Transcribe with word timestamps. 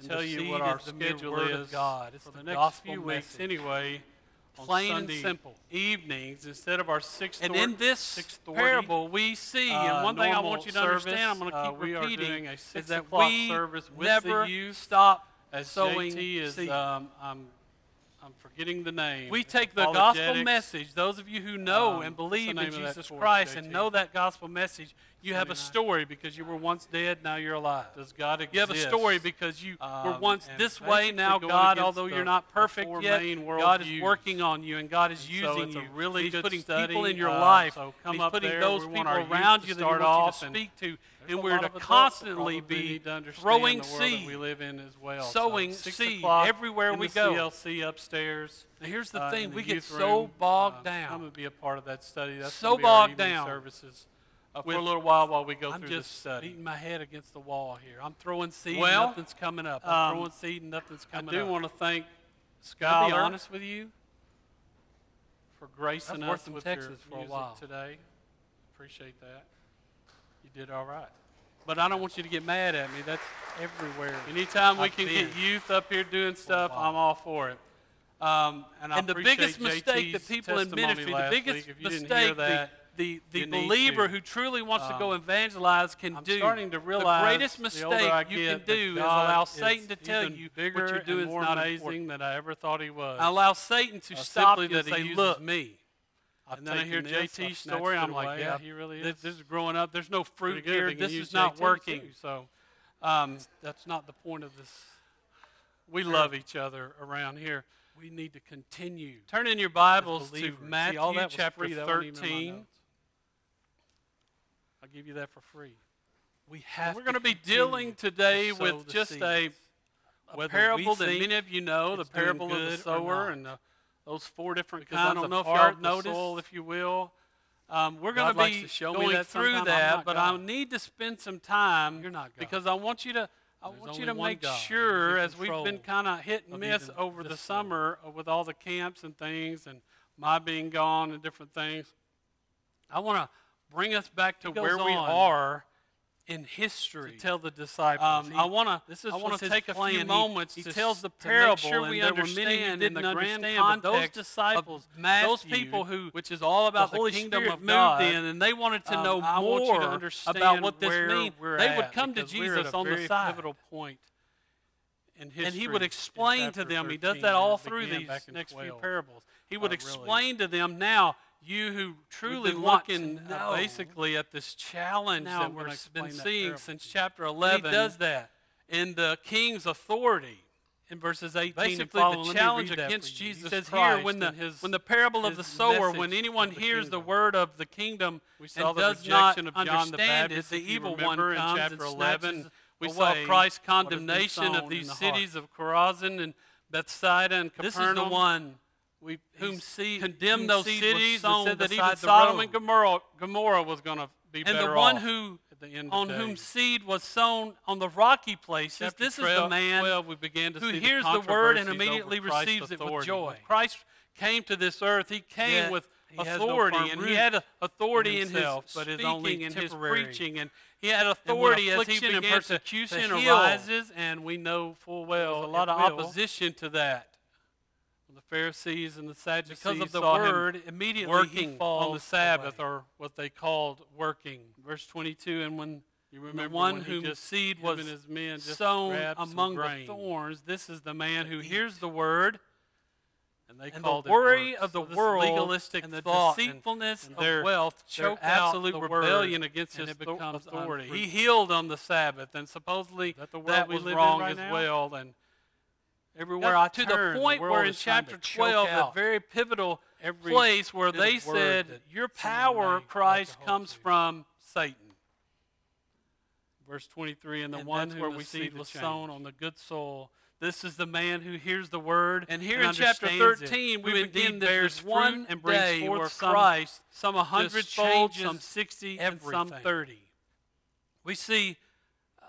And 0.00 0.10
tell 0.10 0.24
you 0.24 0.50
what 0.50 0.60
our 0.60 0.78
the 0.78 0.90
schedule 0.90 1.40
is 1.40 1.70
God. 1.70 2.12
It's 2.14 2.24
for 2.24 2.30
the 2.30 2.38
the 2.38 2.54
next 2.54 2.80
few 2.80 3.00
weeks 3.00 3.38
message. 3.38 3.40
anyway. 3.40 4.02
on 4.58 4.66
Plain 4.66 4.96
and 4.96 5.10
simple. 5.10 5.54
Evenings 5.70 6.46
instead 6.46 6.80
of 6.80 6.88
our 6.88 7.00
six. 7.00 7.40
And 7.40 7.54
in 7.54 7.76
this 7.76 8.38
parable, 8.44 9.08
we 9.08 9.34
see, 9.34 9.70
and 9.70 9.98
uh, 9.98 10.02
one 10.02 10.16
thing 10.16 10.32
I 10.32 10.40
want 10.40 10.66
you 10.66 10.72
to 10.72 10.80
understand, 10.80 11.30
I'm 11.30 11.38
going 11.38 11.50
to 11.50 11.56
uh, 11.56 11.70
keep 11.70 11.80
we 11.80 11.94
are 11.94 12.02
repeating, 12.02 12.44
is 12.46 12.86
that 12.86 13.10
we 13.10 13.48
service 13.48 13.90
with 13.90 14.00
the 14.00 14.04
never 14.04 14.46
youth 14.46 14.76
stop 14.76 15.26
as 15.52 15.66
sowing 15.68 16.12
JT 16.12 16.36
is, 16.36 16.54
seed. 16.54 16.68
um, 16.68 17.08
I'm, 17.20 17.46
I'm 18.22 18.32
forgetting 18.38 18.82
the 18.84 18.92
name. 18.92 19.30
we 19.30 19.42
take 19.44 19.74
the 19.74 19.90
gospel 19.92 20.34
message. 20.44 20.92
Those 20.94 21.18
of 21.18 21.28
you 21.28 21.40
who 21.40 21.56
know 21.56 21.94
Um, 21.96 22.02
and 22.02 22.16
believe 22.16 22.56
in 22.56 22.70
Jesus 22.70 23.08
Christ 23.10 23.56
and 23.56 23.70
know 23.72 23.88
that 23.90 24.12
gospel 24.12 24.46
message, 24.46 24.94
you 25.22 25.34
have 25.34 25.50
a 25.50 25.54
story 25.54 26.04
because 26.04 26.36
you 26.36 26.44
were 26.44 26.56
once 26.56 26.86
dead, 26.86 27.18
now 27.24 27.36
you're 27.36 27.54
alive. 27.54 27.86
Does 27.96 28.12
God 28.12 28.40
exist? 28.42 28.54
You 28.54 28.60
have 28.60 28.70
a 28.70 28.76
story 28.76 29.18
because 29.18 29.62
you 29.62 29.76
were 29.80 29.86
Um, 30.14 30.20
once 30.20 30.48
this 30.58 30.80
way, 30.80 31.12
now 31.12 31.38
God, 31.38 31.78
although 31.78 32.08
the- 32.08 32.14
you're 32.16 32.24
not 32.24 32.50
perfect 32.52 32.90
yet, 33.02 33.22
God 33.46 33.80
is 33.86 34.00
working 34.02 34.42
on 34.42 34.62
you 34.62 34.76
and 34.78 34.88
God 34.90 35.12
is 35.12 35.20
And 35.24 35.30
using 35.30 35.54
so 35.54 35.60
it's 35.62 35.76
a 35.76 35.80
you. 35.80 35.88
really 35.94 36.24
He's 36.24 36.32
good 36.32 36.42
putting 36.42 36.60
study. 36.60 36.88
people 36.88 37.04
in 37.06 37.16
your 37.16 37.30
Uh, 37.30 37.40
life. 37.40 37.74
so 37.74 37.94
come 38.02 38.16
He's 38.16 38.22
up 38.22 38.32
putting 38.32 38.50
there. 38.50 38.60
those 38.60 38.82
We 38.86 38.94
want 38.94 39.08
people 39.08 39.32
around 39.32 39.66
you 39.68 39.74
that 39.74 39.80
He 39.80 39.84
wants 39.84 40.04
off 40.04 40.34
you 40.34 40.40
to 40.40 40.46
and 40.46 40.56
speak 40.56 40.76
to. 40.80 40.98
And 41.28 41.42
we're 41.42 41.50
to 41.50 41.56
of 41.56 41.62
adults 41.64 41.74
that 41.74 41.80
constantly 41.82 42.60
be 42.60 42.98
to 42.98 43.22
throwing 43.32 43.78
the 43.78 43.84
world 43.88 44.00
that 44.00 44.04
seed, 44.10 44.26
we 44.26 44.36
live 44.36 44.60
in 44.60 44.80
as 44.80 44.98
well. 45.00 45.22
Sowing 45.22 45.72
six 45.72 45.96
seed 45.96 46.24
everywhere 46.24 46.94
we 46.94 47.08
the 47.08 47.14
go. 47.14 47.32
CLC 47.32 47.86
upstairs. 47.86 48.64
Now, 48.80 48.86
here's 48.88 49.10
the 49.10 49.22
uh, 49.22 49.30
thing 49.30 49.50
the 49.50 49.56
we 49.56 49.62
get 49.62 49.82
so 49.82 50.22
room. 50.22 50.30
bogged 50.38 50.78
Uh, 50.86 50.90
down. 50.90 51.12
I'm 51.12 51.18
gonna 51.20 51.30
be 51.30 51.44
a 51.44 51.50
part 51.50 51.78
of 51.78 51.84
that 51.84 52.02
study. 52.02 52.38
That's 52.38 52.52
So 52.54 52.76
bogged 52.78 53.16
down 53.18 53.46
services 53.46 54.06
uh, 54.54 54.62
for 54.62 54.72
a 54.72 54.80
little 54.80 55.02
while 55.02 55.28
while 55.28 55.44
we 55.44 55.54
go 55.54 55.70
I'm 55.70 55.80
through 55.80 55.90
this 55.90 56.06
study. 56.06 56.08
just 56.08 56.20
study. 56.20 56.48
beating 56.48 56.64
my 56.64 56.76
head 56.76 57.00
against 57.00 57.32
the 57.32 57.40
wall 57.40 57.76
here. 57.84 57.98
I'm 58.02 58.14
throwing 58.14 58.50
seed, 58.50 58.78
Well, 58.78 59.02
and 59.04 59.10
nothing's 59.10 59.34
coming 59.34 59.66
up. 59.66 59.82
I'm 59.86 59.92
um, 60.12 60.16
throwing 60.16 60.32
seed, 60.32 60.62
and 60.62 60.70
nothing's 60.70 61.04
coming 61.04 61.28
up. 61.28 61.34
I 61.34 61.36
do 61.36 61.42
up. 61.44 61.48
want 61.48 61.64
to 61.64 61.68
thank 61.70 62.06
Scholar 62.62 63.08
be 63.10 63.12
honest 63.12 63.50
with 63.50 63.62
you? 63.62 63.90
for 65.58 65.68
gracing 65.76 66.22
I've 66.22 66.30
us 66.30 66.48
with 66.48 66.64
Texas 66.64 66.98
your 67.10 67.18
for 67.18 67.24
a 67.26 67.28
while. 67.28 67.54
today. 67.60 67.98
Appreciate 68.74 69.20
that. 69.20 69.44
You 70.44 70.50
did 70.54 70.70
all 70.70 70.84
right. 70.84 71.08
But 71.66 71.78
I 71.78 71.88
don't 71.88 72.00
want 72.00 72.16
you 72.16 72.22
to 72.22 72.28
get 72.28 72.44
mad 72.44 72.74
at 72.74 72.90
me. 72.92 73.00
That's 73.06 73.22
everywhere. 73.60 74.14
Anytime 74.28 74.78
we 74.78 74.84
I've 74.84 74.96
can 74.96 75.06
been 75.06 75.26
get 75.28 75.36
youth 75.36 75.70
up 75.70 75.92
here 75.92 76.02
doing 76.04 76.34
stuff, 76.34 76.70
while. 76.70 76.88
I'm 76.90 76.96
all 76.96 77.14
for 77.14 77.50
it. 77.50 77.58
Um, 78.20 78.64
and 78.82 78.92
I 78.92 78.98
and 78.98 79.06
the 79.06 79.14
biggest 79.14 79.60
mistake 79.60 80.12
that 80.12 80.26
people 80.28 80.58
in 80.58 80.70
ministry, 80.70 81.12
the 81.12 81.28
biggest 81.30 81.66
week. 81.66 81.68
If 81.68 81.80
you 81.82 81.88
didn't 81.88 82.02
mistake 82.08 82.36
that, 82.36 82.70
the, 82.96 83.20
the, 83.32 83.44
the 83.44 83.46
believer 83.46 84.08
to. 84.08 84.12
who 84.12 84.20
truly 84.20 84.60
wants 84.60 84.86
to 84.88 84.94
Um, 84.94 84.98
go 84.98 85.12
evangelize 85.12 85.94
can 85.94 86.16
I'm 86.16 86.24
do. 86.24 86.36
starting 86.38 86.70
to 86.72 86.80
realize 86.80 87.22
the 87.22 87.28
greatest 87.28 87.56
the 87.58 87.62
mistake 87.62 88.30
you 88.30 88.38
get, 88.44 88.66
can 88.66 88.76
do 88.76 88.92
is 88.96 88.98
allow 88.98 89.44
Satan 89.44 89.88
to 89.88 89.96
tell 89.96 90.30
you 90.30 90.50
what 90.54 90.74
you're 90.90 90.98
doing 91.00 91.20
is 91.20 91.28
more 91.28 91.42
not 91.42 91.56
amazing 91.58 91.74
important. 91.76 92.08
than 92.08 92.22
I 92.22 92.34
ever 92.36 92.54
thought 92.54 92.82
he 92.82 92.90
was. 92.90 93.18
Allow 93.22 93.52
Satan 93.54 94.00
to 94.00 94.14
Uh, 94.14 94.16
stop 94.18 94.58
simply 94.58 94.74
you 94.74 94.78
and 94.80 94.88
that 94.88 94.98
he 94.98 95.08
say, 95.10 95.14
"Look, 95.14 95.40
me. 95.40 95.76
I've 96.50 96.58
and 96.58 96.66
then 96.66 96.78
I 96.78 96.84
hear 96.84 97.00
this, 97.00 97.12
JT's 97.12 97.58
story. 97.58 97.96
I'm 97.96 98.12
like, 98.12 98.26
away, 98.26 98.40
yeah, 98.40 98.58
he 98.58 98.72
really 98.72 99.00
is. 99.00 99.22
this 99.22 99.36
is 99.36 99.42
growing 99.42 99.76
up. 99.76 99.92
There's 99.92 100.10
no 100.10 100.24
fruit 100.24 100.64
here. 100.64 100.92
This 100.92 101.12
is 101.12 101.32
not 101.32 101.56
JT 101.56 101.60
working. 101.60 102.00
too, 102.00 102.08
so 102.20 102.46
um, 103.02 103.38
that's 103.62 103.86
not 103.86 104.08
the 104.08 104.12
point 104.12 104.42
of 104.42 104.56
this. 104.56 104.70
We 105.90 106.02
love 106.02 106.34
each 106.34 106.56
other 106.56 106.92
around 107.00 107.38
here. 107.38 107.64
We 108.00 108.10
need 108.10 108.32
to 108.32 108.40
continue. 108.40 109.18
Turn 109.30 109.46
in 109.46 109.58
your 109.58 109.68
Bibles 109.68 110.30
to. 110.32 110.38
See, 110.38 110.52
Matthew 110.60 111.00
that 111.14 111.30
chapter 111.30 111.60
free. 111.60 111.74
That 111.74 111.86
wasn't 111.86 112.18
even 112.18 112.24
in 112.24 112.30
my 112.30 112.52
13. 112.52 112.66
I'll 114.82 114.88
give 114.92 115.06
you 115.06 115.14
that 115.14 115.30
for 115.30 115.40
free. 115.40 115.74
We 116.48 116.64
have. 116.66 116.96
We're 116.96 117.02
going 117.02 117.14
to 117.14 117.20
be 117.20 117.34
dealing 117.34 117.94
today 117.94 118.50
to 118.50 118.60
with 118.60 118.88
just 118.88 119.10
seeds. 119.10 119.22
a, 119.22 119.50
a 120.36 120.48
parable 120.48 120.96
that 120.96 121.06
many 121.06 121.34
of 121.34 121.48
you 121.48 121.60
know, 121.60 121.94
the 121.94 122.04
parable 122.04 122.52
of 122.52 122.70
the 122.70 122.76
sower 122.76 123.28
and 123.28 123.46
the, 123.46 123.58
those 124.10 124.24
four 124.24 124.54
different 124.54 124.88
Because 124.88 124.98
I 124.98 125.02
kinds 125.04 125.14
don't 125.14 125.24
of 125.26 125.30
know 125.30 125.40
if 125.40 125.46
y'all 125.46 125.74
the 125.74 125.80
noticed, 125.80 126.46
if 126.46 126.52
you 126.52 126.64
will. 126.64 127.12
Um, 127.68 128.00
we're 128.00 128.12
going 128.12 128.34
to 128.34 128.44
be 128.44 128.62
to 128.62 128.68
show 128.68 128.92
me 128.92 129.00
going 129.00 129.14
that 129.14 129.26
through 129.26 129.54
sometime. 129.54 129.64
That, 129.66 130.04
but 130.04 130.16
I 130.16 130.36
need 130.36 130.70
to 130.70 130.80
spend 130.80 131.20
some 131.20 131.38
time 131.38 132.02
You're 132.02 132.10
not 132.10 132.34
God. 132.34 132.40
because 132.40 132.66
I 132.66 132.74
want 132.74 133.04
you 133.04 133.12
to. 133.12 133.28
I 133.62 133.68
There's 133.70 133.80
want 133.80 133.98
you 133.98 134.06
to 134.06 134.14
make 134.14 134.40
God. 134.40 134.56
Sure, 134.56 135.18
as 135.18 135.38
we've 135.38 135.64
been 135.64 135.78
kind 135.78 136.08
of 136.08 136.20
hit 136.20 136.44
and 136.50 136.58
miss 136.58 136.90
over 136.96 137.22
the 137.22 137.36
summer 137.36 137.98
uh, 138.04 138.10
with 138.10 138.26
all 138.26 138.42
the 138.42 138.54
camps 138.54 139.04
and 139.04 139.16
things, 139.16 139.66
and 139.66 139.80
my 140.18 140.40
being 140.40 140.70
gone 140.70 141.12
and 141.12 141.22
different 141.22 141.54
things, 141.54 141.86
I 142.90 142.98
want 142.98 143.18
to 143.18 143.28
bring 143.72 143.94
us 143.94 144.08
back 144.08 144.40
to 144.40 144.50
where 144.50 144.76
we 144.76 144.92
on 144.92 145.08
are 145.08 145.64
in 146.30 146.44
history. 146.44 147.12
to 147.12 147.18
tell 147.18 147.38
the 147.38 147.50
disciples. 147.50 148.28
Um, 148.28 148.32
I 148.36 148.44
want 148.44 148.68
to. 148.68 148.80
this 148.88 149.04
is 149.04 149.12
I 149.12 149.16
want 149.16 149.38
to 149.40 149.48
take 149.48 149.68
a 149.68 149.74
few 149.74 149.84
He- 149.98 150.04
moments. 150.04 150.54
he 150.54 150.62
to, 150.62 150.72
tells 150.72 151.02
the 151.02 151.08
to 151.08 151.14
make 151.28 151.36
parable, 151.36 151.56
sure 151.56 151.80
and 151.82 151.90
we 151.90 152.00
there 152.00 152.12
were 152.14 152.20
understand 152.20 152.48
many 152.48 152.64
who 152.64 152.72
in 152.72 152.78
didn't 152.78 152.94
the 152.94 153.00
grand 153.12 153.44
understand, 153.44 153.56
but 153.58 153.82
those 153.82 153.92
context 153.92 154.14
disciples, 154.18 154.88
Matthew, 154.96 155.28
those 155.28 155.44
people 155.44 155.84
who, 155.84 156.08
which 156.12 156.30
is 156.30 156.40
all 156.42 156.66
about 156.68 156.90
the 156.92 156.96
Holy 156.96 157.10
the 157.10 157.16
kingdom 157.18 157.42
Spirit 157.42 157.54
of 157.54 157.60
moved 157.60 157.68
God, 157.68 158.02
in, 158.02 158.24
and 158.24 158.40
they 158.40 158.52
wanted 158.52 158.84
to 158.86 158.96
um, 158.98 159.04
know 159.04 159.20
I 159.20 159.36
you 159.40 159.42
to 159.42 159.48
more 159.48 160.10
about 160.28 160.62
what 160.62 160.80
this 160.80 161.08
means. 161.08 161.34
They 161.40 161.74
would 161.76 161.92
come 161.92 162.14
to 162.14 162.22
because 162.22 162.34
we're 162.34 162.54
at 162.54 162.58
Jesus 162.58 162.74
on 162.74 162.86
the 162.86 163.06
side, 163.06 163.26
pivotal 163.34 163.56
point 163.70 163.98
history. 165.18 165.44
and 165.44 165.54
he 165.54 165.68
would 165.68 165.82
explain 165.82 166.52
to 166.52 166.64
them. 166.64 166.88
He 166.88 166.96
does 166.96 167.20
that 167.20 167.34
all 167.34 167.58
through 167.58 167.86
these 167.86 168.08
next 168.32 168.52
few 168.58 168.74
parables. 168.80 169.22
He 169.48 169.56
would 169.56 169.72
Uh, 169.72 169.74
really. 169.74 169.74
explain 169.74 170.38
to 170.38 170.48
them 170.48 170.78
now. 170.78 171.16
You 171.42 171.72
who 171.72 171.94
truly 172.10 172.52
looking, 172.52 173.18
uh, 173.30 173.54
basically 173.56 174.16
at 174.16 174.30
this 174.30 174.54
challenge 174.54 175.24
now 175.24 175.40
that 175.40 175.54
we're 175.54 175.70
been 175.92 176.10
seeing 176.10 176.56
since 176.56 176.84
chapter 176.84 177.22
chapter 177.22 177.24
11. 177.24 177.60
11 177.60 177.70
he 177.70 177.76
does 177.76 177.96
that 177.98 178.30
in 178.68 178.94
the 178.94 179.18
king's 179.24 179.66
authority 179.66 180.44
in 180.90 180.98
verses 180.98 181.36
18 181.36 181.48
and 181.48 181.56
Basically, 181.56 182.00
following. 182.00 182.28
the 182.28 182.34
challenge 182.34 182.70
against. 182.70 183.14
Jesus 183.16 183.44
he 183.44 183.48
says 183.48 183.68
Christ 183.68 183.96
here 183.96 184.04
when 184.04 184.18
the 184.18 184.32
his- 184.32 184.60
when 184.60 184.72
the 184.72 184.80
parable 184.80 185.24
of 185.24 185.36
the 185.36 185.44
sower, 185.44 185.90
when 185.90 186.12
anyone 186.12 186.50
the 186.50 186.60
hears 186.60 186.90
the 186.90 187.00
word 187.00 187.34
of 187.34 187.56
the 187.56 187.66
kingdom 187.66 188.20
We 188.38 188.48
saw 188.48 188.70
and 188.70 188.78
the 188.78 188.82
does 188.82 189.08
not 189.08 189.38
of 189.38 189.54
John 189.54 189.64
the 189.64 189.70
understand 189.72 190.30
Baptist, 190.30 190.52
it, 190.52 190.56
the 190.56 190.72
evil 190.72 190.90
one 190.96 191.18
remember, 191.18 191.32
in 191.32 191.38
chapter 191.56 191.84
and 191.84 191.94
11. 191.94 192.50
We 192.80 192.88
saw 192.88 193.14
Christ's 193.24 193.26
what 193.26 193.32
has 193.44 193.58
been 193.58 193.66
condemnation 193.66 194.54
of 194.56 194.68
these 194.68 194.86
the 194.88 194.94
heart. 194.94 195.14
cities 195.16 195.34
of 195.34 195.52
Chorazin 195.54 196.20
and 196.20 196.34
Bethsaida 196.70 197.34
and 197.36 197.50
Capernaum. 197.52 197.64
This 197.64 197.76
is 197.76 197.94
the 197.94 198.04
one 198.04 198.58
we, 199.00 199.18
whom 199.38 199.60
seed- 199.60 200.02
condemned 200.02 200.40
whom 200.40 200.46
those 200.46 200.64
seed 200.64 200.82
cities 200.82 201.24
and 201.24 201.44
said 201.46 201.58
that 201.58 201.72
even 201.72 201.96
Sodom 201.96 202.36
road. 202.36 202.42
and 202.42 202.52
Gomorrah, 202.52 202.98
Gomorrah 203.18 203.62
was 203.62 203.80
going 203.80 203.98
to 203.98 204.08
be 204.32 204.40
and 204.40 204.46
better 204.46 204.70
the 204.70 204.74
one 204.74 204.96
who 204.96 205.38
the 205.60 205.88
on 205.90 206.08
whom 206.08 206.36
seed 206.36 206.84
was 206.84 207.02
sown 207.02 207.54
on 207.66 207.78
the 207.78 207.88
rocky 207.88 208.36
places. 208.36 208.78
Chapter 208.78 209.04
this 209.04 209.18
is 209.18 209.24
the 209.24 209.48
man 209.48 209.82
12, 209.82 210.06
we 210.06 210.14
began 210.16 210.54
to 210.54 210.60
who 210.60 210.70
see 210.70 210.80
hears 210.80 211.04
the, 211.04 211.20
the, 211.20 211.30
word 211.30 211.58
and 211.58 211.68
immediately 211.68 212.18
receives 212.18 212.70
it 212.70 212.80
with 212.80 213.04
joy. 213.04 213.26
When 213.26 213.36
Christ 213.44 213.78
came 214.16 214.42
to 214.44 214.56
this 214.56 214.80
earth, 214.82 215.10
he 215.10 215.20
came 215.20 215.64
Yet 215.64 215.72
with 215.72 215.88
he 216.10 216.16
has 216.24 216.38
no 216.38 216.46
authority, 216.46 216.90
and 216.90 217.02
he 217.04 217.14
had 217.14 217.42
authority 217.62 218.16
in 218.16 218.28
in, 218.28 218.34
himself, 218.34 218.64
his 218.64 218.74
but 218.74 218.82
speaking 218.84 219.06
only 219.06 219.44
and 219.44 219.54
his 219.54 219.72
preaching, 219.72 220.38
and 220.38 220.50
he 220.80 220.88
had 220.88 221.06
authority 221.06 221.70
as 221.70 221.86
he 221.86 221.92
and 221.94 222.00
began 222.00 222.22
to, 222.22 222.30
persecution 222.30 223.10
to 223.10 223.16
heal, 223.16 223.36
arises, 223.36 223.92
and 223.94 224.24
we 224.24 224.36
know 224.36 224.74
full 224.80 225.06
well 225.06 225.44
a 225.44 225.46
lot 225.46 225.68
of 225.68 225.78
opposition 225.78 226.52
to 226.54 226.68
that. 226.70 227.09
The 228.14 228.22
Pharisees 228.36 228.96
and 228.96 229.08
the 229.08 229.14
Sadducees 229.14 229.58
Because 229.62 229.80
of 229.80 229.92
the 229.92 230.00
saw 230.00 230.16
word, 230.18 230.56
him 230.56 230.62
immediately 230.66 231.12
working 231.12 231.50
he 231.52 231.58
on 231.58 231.94
the 231.94 232.00
Sabbath, 232.00 232.58
away. 232.58 232.68
or 232.68 232.84
what 232.96 233.16
they 233.16 233.28
called 233.28 233.82
working. 233.96 234.40
Verse 234.64 234.86
22, 234.86 235.42
and 235.42 235.58
when 235.58 235.82
you 236.12 236.20
the 236.32 236.48
one 236.48 236.74
when 236.76 236.84
he 236.84 236.92
whom 236.92 237.04
just, 237.04 237.24
seed 237.24 237.60
was 237.62 237.78
and 237.78 237.88
his 237.88 238.08
men 238.08 238.38
just 238.40 238.58
sown 238.58 238.94
among 239.16 239.54
the 239.56 239.84
thorns, 239.86 240.42
this 240.42 240.68
is 240.68 240.80
the 240.80 240.94
man 240.94 241.26
who 241.26 241.38
hears 241.38 241.78
the 241.78 241.88
word 241.88 242.40
and 243.48 243.60
they 243.60 243.70
and 243.70 243.84
called 243.84 244.04
the 244.04 244.10
it 244.10 244.12
worry 244.12 244.50
works. 244.52 244.62
of 244.62 244.72
the 244.72 244.86
So 244.88 244.96
world 244.96 245.24
legalistic 245.24 245.84
and 245.84 245.92
the 245.92 246.02
thought 246.02 246.36
and- 246.38 246.48
deceitfulness 246.48 247.06
and 247.06 247.16
of 247.16 247.20
their- 247.22 247.42
wealth 247.44 247.82
their 247.96 248.08
choke 248.10 248.18
out 248.22 248.46
absolute 248.48 248.72
the 248.72 248.80
rebellion 248.80 249.40
word, 249.42 249.46
against 249.50 249.78
and 249.78 249.88
his 249.88 249.96
it 249.96 249.98
becomes 250.00 250.46
authority. 250.46 250.88
He 250.88 251.06
healed 251.08 251.50
on 251.52 251.68
the 251.68 251.76
Sabbath, 251.76 252.34
and 252.34 252.48
supposedly 252.48 253.12
that 253.12 253.30
the 253.30 253.38
world 253.38 253.48
that 253.48 253.68
was 253.68 253.84
wrong 253.84 254.20
right 254.20 254.32
as 254.32 254.36
now? 254.36 254.52
well. 254.52 254.94
And 254.94 255.14
Everywhere 256.18 256.56
I 256.56 256.68
to 256.68 256.84
turn, 256.84 257.14
the 257.14 257.20
point 257.20 257.40
world 257.40 257.52
where 257.52 257.64
in 257.64 257.70
is 257.70 257.80
trying 257.80 258.04
to 258.06 258.12
chapter 258.12 258.36
12, 258.36 258.68
the 258.68 258.90
very 258.94 259.20
pivotal 259.20 259.80
every 260.02 260.32
place 260.32 260.74
where 260.74 260.92
they 260.92 261.18
said, 261.18 261.66
Your 261.90 262.08
power, 262.08 262.80
Christ, 262.80 263.36
comes 263.44 263.72
to." 263.72 263.78
from 263.78 264.26
Satan. 264.38 264.74
Verse 266.68 266.86
23 266.88 267.42
And 267.42 267.54
the 267.54 267.58
And 267.58 267.66
one 267.66 267.90
where 267.98 268.10
the 268.10 268.16
we 268.18 268.24
see 268.24 268.42
seed 268.42 268.54
the 268.54 268.58
was 268.58 268.68
sown 268.68 269.10
on 269.10 269.22
the 269.22 269.32
good 269.32 269.58
soil. 269.58 270.10
This 270.40 270.64
is 270.64 270.76
the 270.76 270.86
man 270.86 271.20
who 271.20 271.36
hears 271.36 271.68
the 271.68 271.80
word. 271.80 272.24
And 272.28 272.40
here 272.40 272.60
and 272.60 272.68
in 272.68 272.74
chapter 272.74 273.06
understands 273.06 273.42
it, 273.42 273.48
13, 273.48 273.82
we 273.82 273.92
begin 274.04 274.38
this 274.38 274.48
bears 274.48 274.78
fruit 274.78 274.90
one 274.90 275.26
and 275.28 275.42
brings 275.42 275.60
day 275.60 275.86
forth 275.86 275.98
where 275.98 276.08
some 276.08 276.30
Christ 276.32 276.80
some 276.90 277.14
a 277.14 277.18
just 277.18 277.30
hundredfold, 277.30 278.12
changes 278.12 278.26
some 278.26 278.38
sixty, 278.40 278.98
and 278.98 279.20
some 279.20 279.48
thirty. 279.48 279.98
We 281.04 281.14
see 281.14 281.58
uh, 282.22 282.24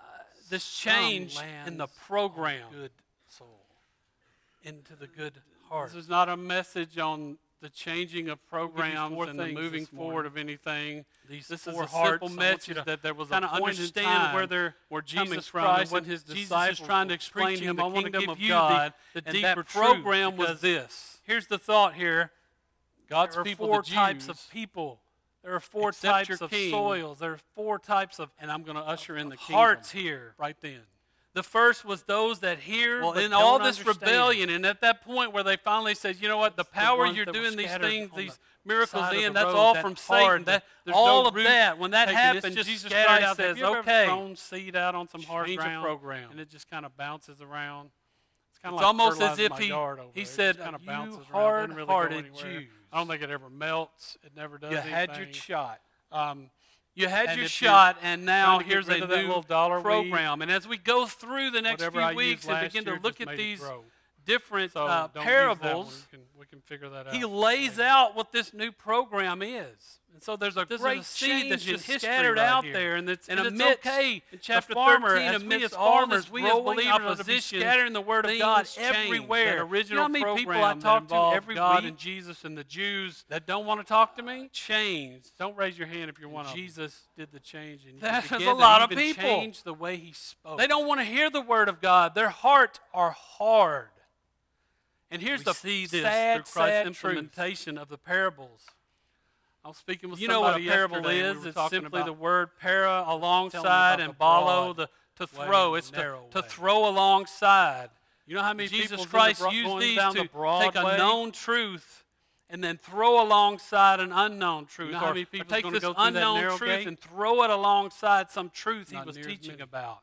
this 0.50 0.70
change 0.76 1.38
in 1.66 1.78
the 1.78 1.86
program. 1.86 2.68
good 2.70 2.90
into 4.62 4.96
the 4.96 5.06
good 5.06 5.34
heart. 5.68 5.92
This 5.92 6.04
is 6.04 6.08
not 6.08 6.28
a 6.28 6.36
message 6.36 6.98
on 6.98 7.38
the 7.62 7.70
changing 7.70 8.28
of 8.28 8.44
programs 8.48 9.16
and 9.28 9.38
the 9.38 9.46
moving 9.46 9.86
forward 9.86 10.26
of 10.26 10.36
anything. 10.36 11.04
These 11.30 11.46
this 11.46 11.66
is 11.66 11.78
a 11.78 11.88
simple 11.88 12.28
message 12.28 12.76
that 12.84 13.02
there 13.02 13.14
was 13.14 13.30
a 13.30 13.40
point 13.40 13.78
in 13.78 13.90
time 13.90 14.34
where, 14.34 14.46
they're 14.48 14.74
where 14.88 15.00
Jesus 15.00 15.48
Christ 15.48 15.92
and 15.92 16.04
his 16.04 16.24
disciples 16.24 16.78
Jesus 16.78 16.86
trying 16.86 17.08
to 17.08 17.14
explain 17.14 17.58
him 17.58 17.76
the 17.76 17.84
I 17.84 17.86
want 17.86 18.06
to 18.06 18.10
give 18.10 18.38
you 18.38 18.48
God, 18.48 18.92
the, 19.14 19.20
the 19.20 19.30
and 19.30 19.44
that 19.44 19.66
program 19.66 20.36
was 20.36 20.60
this. 20.60 21.20
Here's 21.24 21.46
the 21.46 21.58
thought 21.58 21.94
here. 21.94 22.32
God's 23.08 23.34
there 23.34 23.42
are 23.42 23.44
people, 23.44 23.68
four 23.68 23.82
Jews, 23.82 23.94
types 23.94 24.28
of 24.28 24.40
people. 24.50 25.00
There 25.44 25.54
are 25.54 25.60
four 25.60 25.92
types 25.92 26.40
of 26.40 26.52
soils. 26.52 27.20
There 27.20 27.32
are 27.32 27.40
four 27.54 27.78
types 27.78 28.18
of 28.18 28.30
and 28.40 28.50
I'm 28.50 28.64
going 28.64 28.76
to 28.76 28.82
usher 28.82 29.16
in 29.16 29.28
the 29.28 29.36
hearts 29.36 29.92
here 29.92 30.34
right 30.36 30.56
then. 30.60 30.80
The 31.34 31.42
first 31.42 31.84
was 31.84 32.02
those 32.02 32.40
that 32.40 32.58
hear 32.58 33.00
well, 33.00 33.12
in 33.12 33.32
all 33.32 33.58
this 33.58 33.78
understand. 33.78 34.02
rebellion, 34.02 34.50
and 34.50 34.66
at 34.66 34.82
that 34.82 35.02
point 35.02 35.32
where 35.32 35.42
they 35.42 35.56
finally 35.56 35.94
said, 35.94 36.16
"You 36.20 36.28
know 36.28 36.36
what? 36.36 36.56
The 36.56 36.64
power 36.64 37.08
the 37.08 37.14
you're 37.14 37.24
doing 37.24 37.56
these 37.56 37.74
things, 37.76 38.10
these 38.14 38.38
miracles 38.66 39.12
in, 39.14 39.32
that's 39.32 39.46
road, 39.46 39.56
all 39.56 39.74
from 39.76 39.96
Satan. 39.96 40.44
That, 40.44 40.64
all 40.92 41.22
no 41.22 41.28
of 41.28 41.34
that. 41.34 41.78
When 41.78 41.92
that 41.92 42.10
happens, 42.10 42.54
Jesus 42.54 42.92
Christ 42.92 43.22
out, 43.22 43.36
says, 43.36 43.62
"Okay, 43.62 44.04
thrown 44.04 44.36
seed 44.36 44.76
out 44.76 44.94
on 44.94 45.08
some 45.08 45.22
hard 45.22 45.54
ground, 45.56 45.82
program. 45.82 46.30
and 46.30 46.38
it 46.38 46.50
just 46.50 46.68
kind 46.68 46.84
of 46.84 46.94
bounces 46.98 47.40
around. 47.40 47.90
It's, 48.50 48.58
kind 48.58 48.74
of 48.74 48.76
like 48.76 48.86
almost 48.86 49.22
as 49.22 49.38
if 49.38 49.56
he 49.56 49.74
he 50.12 50.26
said, 50.26 50.58
kind 50.58 50.74
of 50.74 50.84
bounces 50.84 51.24
hard-hearted 51.30 52.26
really 52.36 52.42
Jews." 52.42 52.68
I 52.92 52.98
don't 52.98 53.08
think 53.08 53.22
it 53.22 53.30
ever 53.30 53.48
melts. 53.48 54.18
It 54.22 54.32
never 54.36 54.58
does. 54.58 54.72
You 54.72 54.76
anything. 54.76 54.92
had 54.92 55.16
your 55.16 55.32
shot. 55.32 55.80
Um, 56.10 56.50
you 56.94 57.08
had 57.08 57.28
and 57.28 57.38
your 57.38 57.48
shot, 57.48 57.96
and 58.02 58.24
now 58.26 58.58
here's 58.58 58.88
a 58.88 58.98
new 58.98 59.42
program. 59.42 60.38
Weed, 60.38 60.42
and 60.42 60.50
as 60.50 60.68
we 60.68 60.76
go 60.76 61.06
through 61.06 61.50
the 61.50 61.62
next 61.62 61.84
few 61.84 62.00
I 62.00 62.12
weeks 62.12 62.46
and 62.46 62.60
begin 62.60 62.84
to 62.84 63.00
look 63.02 63.20
at 63.20 63.36
these 63.36 63.62
different 64.26 64.72
so 64.72 64.86
uh, 64.86 65.08
parables, 65.08 66.06
we 66.12 66.18
can, 66.18 66.26
we 66.38 66.46
can 66.46 67.12
he 67.12 67.24
lays 67.24 67.78
later. 67.78 67.82
out 67.82 68.16
what 68.16 68.32
this 68.32 68.52
new 68.52 68.72
program 68.72 69.42
is 69.42 70.00
so 70.22 70.36
there's 70.36 70.56
a 70.56 70.64
there's 70.68 70.80
great 70.80 71.00
a 71.00 71.04
seed 71.04 71.50
that's 71.50 71.64
just 71.64 71.84
scattered 71.84 72.36
right 72.36 72.46
out 72.46 72.64
here. 72.64 72.72
there, 72.72 72.96
and 72.96 73.08
it's, 73.08 73.28
and, 73.28 73.40
and 73.40 73.60
it's 73.60 73.78
okay. 73.86 74.22
In 74.30 74.38
chapter 74.40 74.68
the 74.68 74.74
farmer, 74.74 75.16
13, 75.16 75.68
farmers, 75.70 76.30
we 76.30 76.44
as 76.44 76.52
believers 76.52 77.20
are 77.20 77.40
scattering 77.40 77.92
the 77.92 78.00
word 78.00 78.24
of 78.26 78.38
God 78.38 78.68
everywhere. 78.78 79.62
Original 79.62 79.90
you 79.90 79.96
know 79.96 80.02
how 80.02 80.08
many 80.08 80.38
people 80.38 80.62
I 80.62 80.74
talk 80.74 81.08
to 81.08 81.32
every 81.34 81.54
God 81.54 81.82
week? 81.82 81.90
and 81.90 81.98
Jesus 81.98 82.44
and 82.44 82.56
the 82.56 82.64
Jews 82.64 83.24
that 83.28 83.46
don't 83.46 83.66
want 83.66 83.80
to 83.80 83.86
talk 83.86 84.16
to 84.16 84.22
me? 84.22 84.48
Change. 84.52 85.24
Don't 85.38 85.56
raise 85.56 85.76
your 85.76 85.88
hand 85.88 86.08
if 86.08 86.18
you're 86.18 86.28
one 86.28 86.46
of 86.46 86.52
them. 86.52 86.56
Jesus 86.56 87.08
did 87.16 87.32
the 87.32 87.40
change, 87.40 87.86
and 87.86 88.00
that 88.00 88.30
is 88.32 88.46
a 88.46 88.52
lot 88.52 88.82
of 88.82 88.96
people. 88.96 89.22
Change 89.22 89.62
the 89.62 89.74
way 89.74 89.96
He 89.96 90.12
spoke. 90.12 90.58
They 90.58 90.66
don't 90.66 90.86
want 90.86 91.00
to 91.00 91.04
hear 91.04 91.30
the 91.30 91.42
word 91.42 91.68
of 91.68 91.80
God. 91.80 92.14
Their 92.14 92.30
heart 92.30 92.80
are 92.94 93.10
hard. 93.10 93.88
And 95.10 95.20
here's 95.20 95.40
we 95.40 95.84
the 95.86 95.86
sad, 96.02 96.48
sad 96.48 96.86
implementation 96.86 97.74
truth. 97.74 97.82
of 97.82 97.88
the 97.90 97.98
parables. 97.98 98.62
I 99.64 99.68
was 99.68 99.76
speaking 99.76 100.10
with 100.10 100.20
you 100.20 100.28
know 100.28 100.40
what 100.40 100.60
a 100.60 100.64
parable 100.64 101.06
is. 101.08 101.38
We 101.44 101.50
it's 101.50 101.70
simply 101.70 102.02
the 102.02 102.12
word 102.12 102.50
para 102.60 103.04
alongside 103.06 104.00
and 104.00 104.18
balo 104.18 104.74
the 104.74 104.88
to 105.16 105.26
throw. 105.26 105.72
Way, 105.72 105.78
it's 105.78 105.90
to, 105.90 106.18
to 106.32 106.42
throw 106.42 106.88
alongside. 106.88 107.90
You 108.26 108.36
know 108.36 108.42
how 108.42 108.54
many 108.54 108.68
Jesus 108.68 108.90
people 108.90 109.06
Christ 109.06 109.40
the 109.40 109.50
used 109.50 109.78
these 109.78 109.98
to 109.98 110.12
the 110.12 110.58
take 110.60 110.74
a 110.74 110.96
known 110.96 111.32
truth 111.32 112.04
and 112.50 112.62
then 112.62 112.76
throw 112.76 113.22
alongside 113.22 114.00
an 114.00 114.12
unknown 114.12 114.66
truth, 114.66 114.88
you 114.88 115.00
know 115.00 115.06
or, 115.06 115.10
or, 115.10 115.44
take 115.44 115.70
this 115.70 115.84
unknown 115.96 116.56
truth 116.56 116.70
gate? 116.70 116.86
and 116.86 116.98
throw 116.98 117.42
it 117.44 117.50
alongside 117.50 118.30
some 118.30 118.50
truth 118.50 118.92
Not 118.92 119.02
he 119.02 119.06
was 119.06 119.26
teaching 119.26 119.60
about. 119.60 120.00